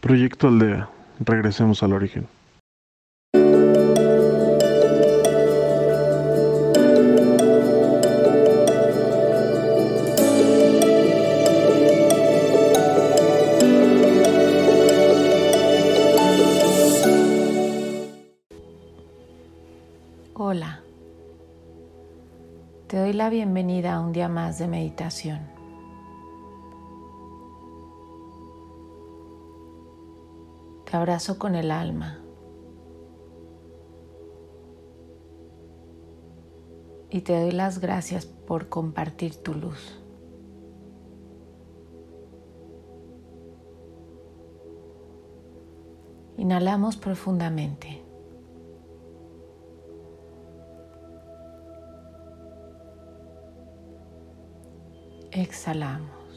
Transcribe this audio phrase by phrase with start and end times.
[0.00, 0.88] Proyecto Aldea.
[1.18, 2.28] Regresemos al origen.
[20.34, 20.80] Hola,
[22.86, 25.57] te doy la bienvenida a un día más de meditación.
[30.88, 32.18] Te abrazo con el alma
[37.10, 40.02] y te doy las gracias por compartir tu luz.
[46.38, 48.02] Inhalamos profundamente.
[55.32, 56.27] Exhalamos.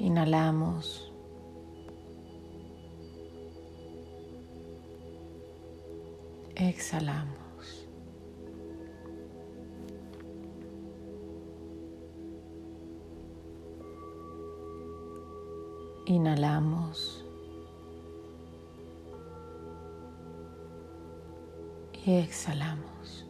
[0.00, 1.12] Inhalamos.
[6.56, 7.86] Exhalamos.
[16.06, 17.26] Inhalamos.
[22.06, 23.29] Y exhalamos.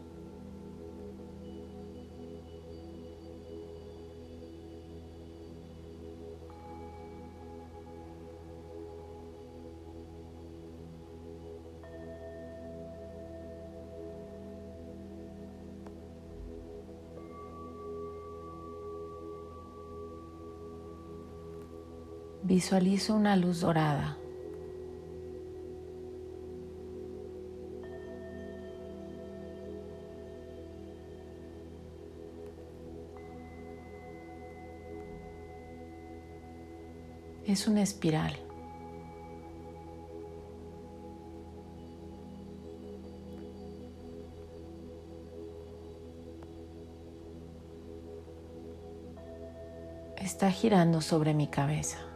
[22.51, 24.17] Visualizo una luz dorada.
[37.47, 38.37] Es una espiral.
[50.16, 52.09] Está girando sobre mi cabeza.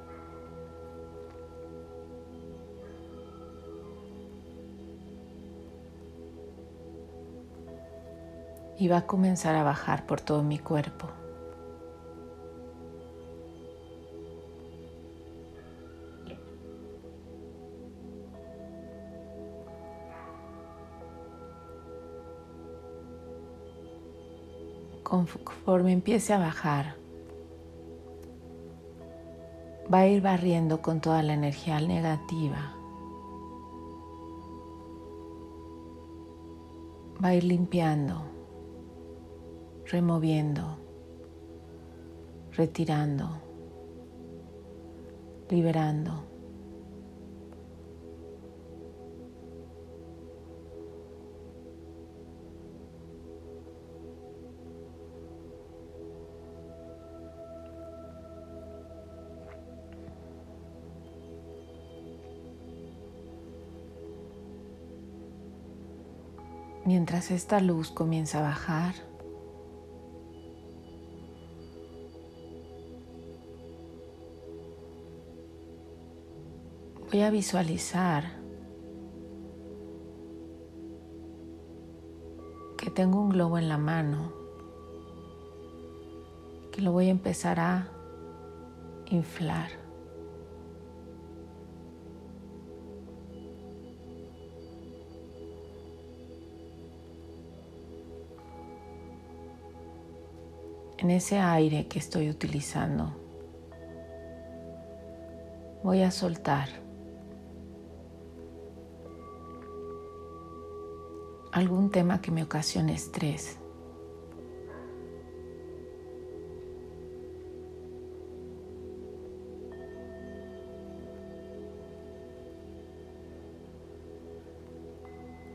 [8.84, 11.08] Y va a comenzar a bajar por todo mi cuerpo.
[25.02, 26.96] Conforme empiece a bajar,
[29.90, 32.74] va a ir barriendo con toda la energía negativa.
[37.24, 38.33] Va a ir limpiando
[39.94, 40.76] removiendo,
[42.56, 43.28] retirando,
[45.48, 46.24] liberando.
[66.84, 69.13] Mientras esta luz comienza a bajar,
[77.10, 78.24] voy a visualizar
[82.76, 84.32] que tengo un globo en la mano,
[86.72, 87.88] que lo voy a empezar a
[89.10, 89.70] inflar.
[100.98, 103.12] En ese aire que estoy utilizando,
[105.82, 106.83] voy a soltar
[111.54, 113.56] algún tema que me ocasione estrés.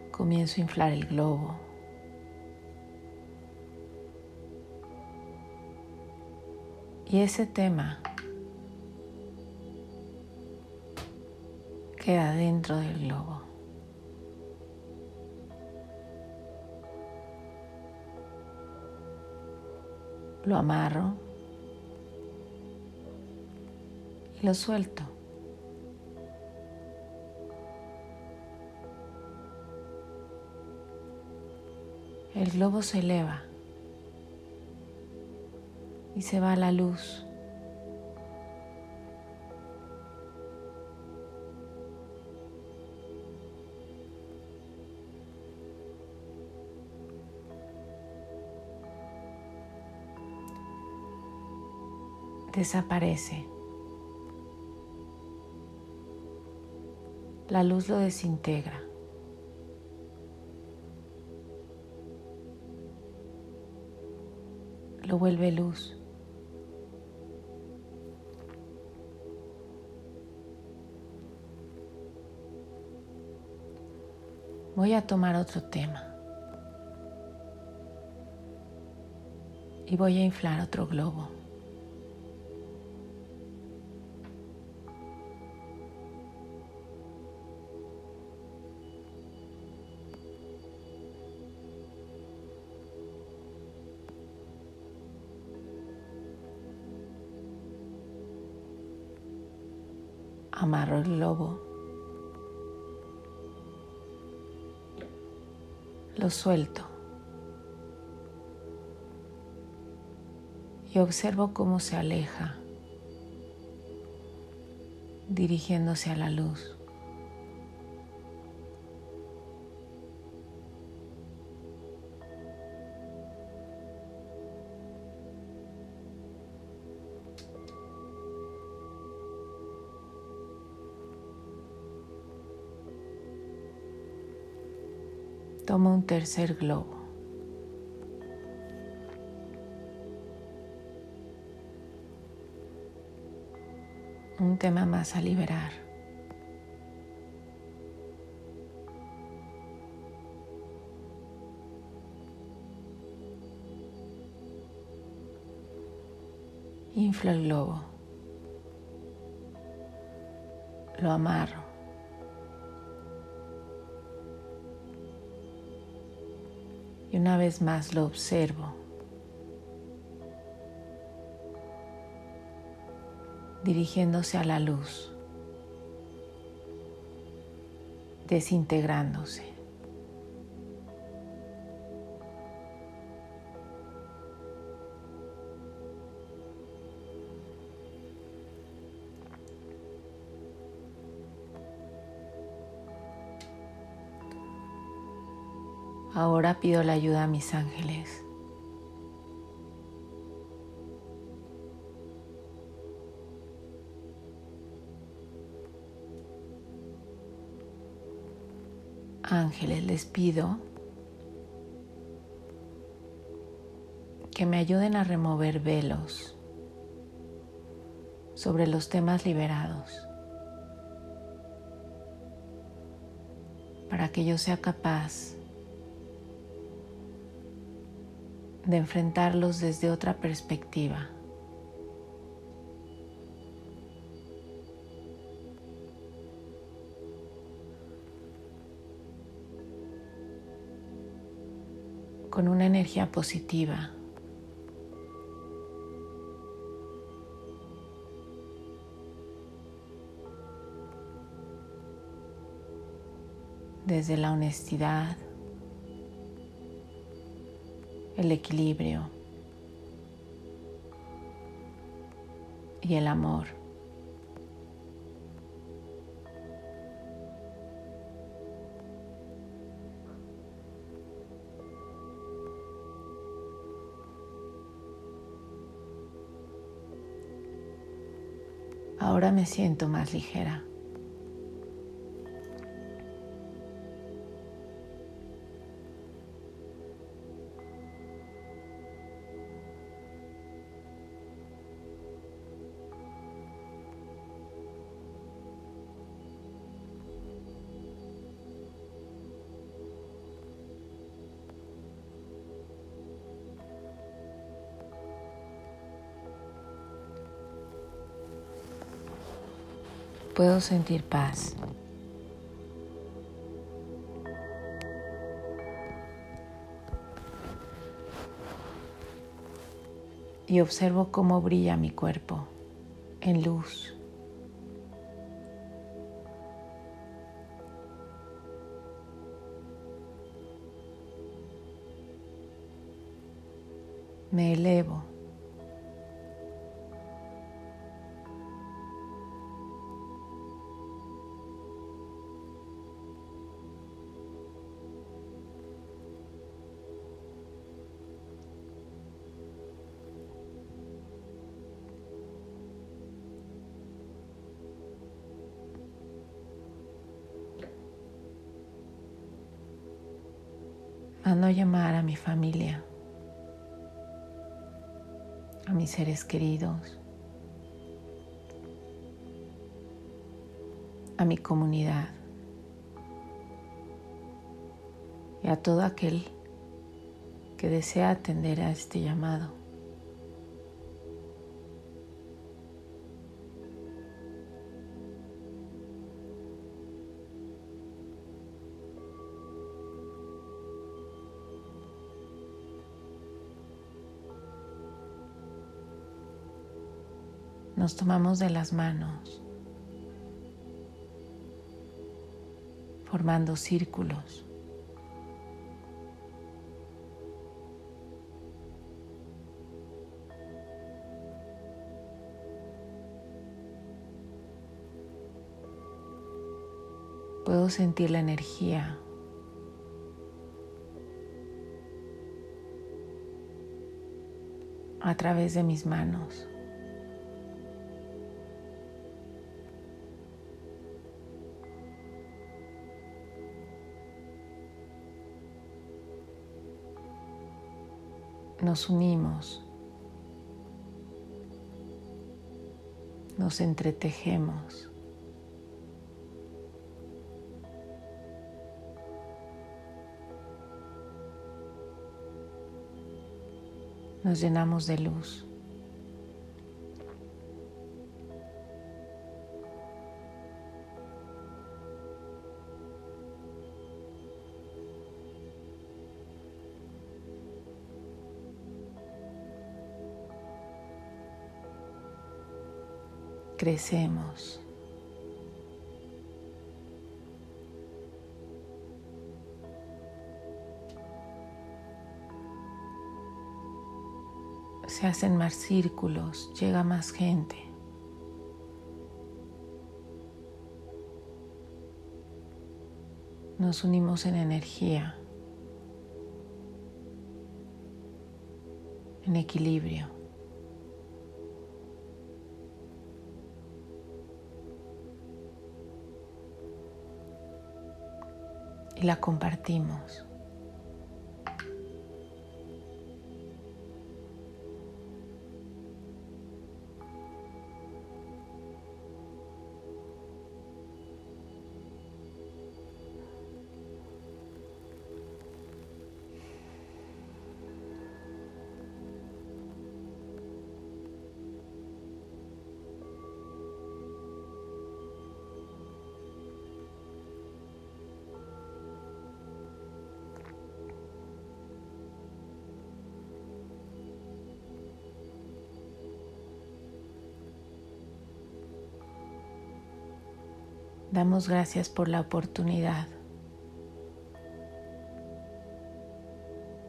[0.10, 1.60] Comienzo a inflar el globo.
[7.08, 8.00] Y ese tema
[11.98, 13.39] queda dentro del globo.
[20.50, 21.14] Lo amarro
[24.42, 25.04] y lo suelto.
[32.36, 33.44] El globo se eleva
[36.16, 37.26] y se va la luz.
[52.60, 53.48] Desaparece.
[57.48, 58.84] La luz lo desintegra.
[65.04, 65.98] Lo vuelve luz.
[74.76, 76.14] Voy a tomar otro tema.
[79.86, 81.39] Y voy a inflar otro globo.
[100.70, 101.60] Amarro el globo.
[106.16, 106.84] Lo suelto.
[110.94, 112.56] Y observo cómo se aleja,
[115.28, 116.79] dirigiéndose a la luz.
[135.70, 136.98] Toma un tercer globo.
[144.40, 145.72] Un tema más a liberar.
[156.96, 157.84] Inflo el globo.
[160.98, 161.59] Lo amarro.
[167.12, 168.80] Y una vez más lo observo.
[173.64, 175.12] dirigiéndose a la luz,
[178.28, 179.59] desintegrándose.
[196.14, 198.26] Ahora pido la ayuda a mis ángeles.
[209.22, 210.58] Ángeles, les pido
[214.32, 216.36] que me ayuden a remover velos
[218.34, 220.08] sobre los temas liberados
[223.90, 225.39] para que yo sea capaz
[228.70, 231.10] de enfrentarlos desde otra perspectiva.
[242.30, 243.90] con una energía positiva.
[253.86, 255.18] Desde la honestidad,
[258.20, 259.04] el equilibrio
[262.82, 263.48] y el amor.
[279.00, 280.66] Ahora me siento más ligera.
[310.40, 311.54] Puedo sentir paz.
[320.48, 322.48] Y observo cómo brilla mi cuerpo
[323.20, 323.94] en luz.
[334.32, 335.04] Me elevo
[361.30, 362.84] A llamar a mi familia,
[365.68, 366.98] a mis seres queridos,
[371.18, 372.10] a mi comunidad
[375.44, 376.26] y a todo aquel
[377.58, 379.59] que desea atender a este llamado.
[397.80, 399.42] Nos tomamos de las manos,
[403.06, 404.46] formando círculos.
[417.46, 419.00] Puedo sentir la energía
[425.00, 426.49] a través de mis manos.
[438.62, 439.66] Nos unimos,
[443.38, 444.90] nos entretejemos.
[454.24, 455.49] nos llenamos de luz.
[473.60, 474.62] Crecemos.
[484.88, 487.56] se hacen más círculos, llega más gente.
[493.58, 495.16] Nos unimos en energía,
[499.26, 500.19] en equilibrio.
[509.00, 510.29] Y la compartimos.
[551.20, 553.06] Damos gracias por la oportunidad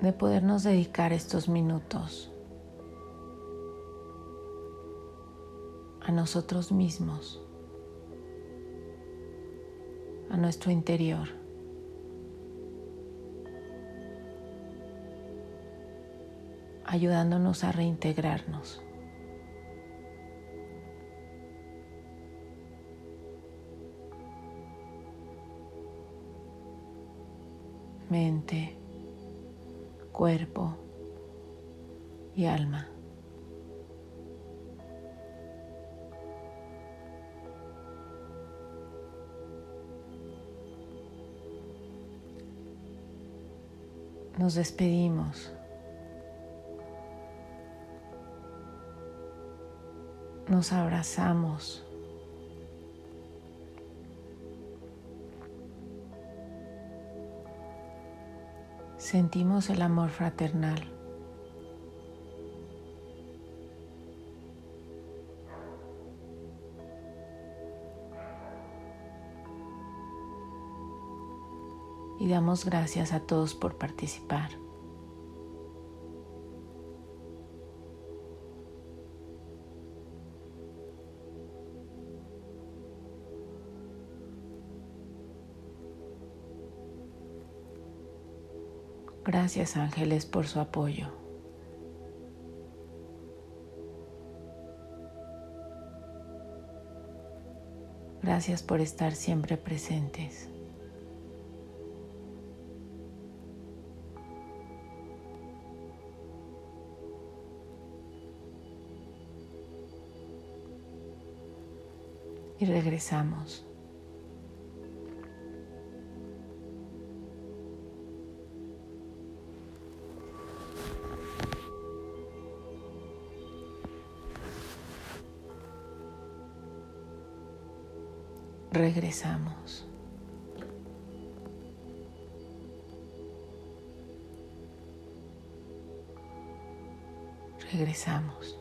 [0.01, 2.31] de podernos dedicar estos minutos
[6.01, 7.43] a nosotros mismos,
[10.31, 11.27] a nuestro interior.
[16.85, 18.81] ayudándonos a reintegrarnos.
[28.11, 28.77] Mente,
[30.13, 30.77] cuerpo
[32.35, 32.89] y alma.
[44.39, 45.53] Nos despedimos.
[50.49, 51.85] Nos abrazamos.
[59.11, 60.89] Sentimos el amor fraternal.
[72.21, 74.51] Y damos gracias a todos por participar.
[89.33, 91.07] Gracias ángeles por su apoyo.
[98.21, 100.49] Gracias por estar siempre presentes.
[112.59, 113.70] Y regresamos.
[128.73, 129.85] Regresamos.
[137.73, 138.60] Regresamos.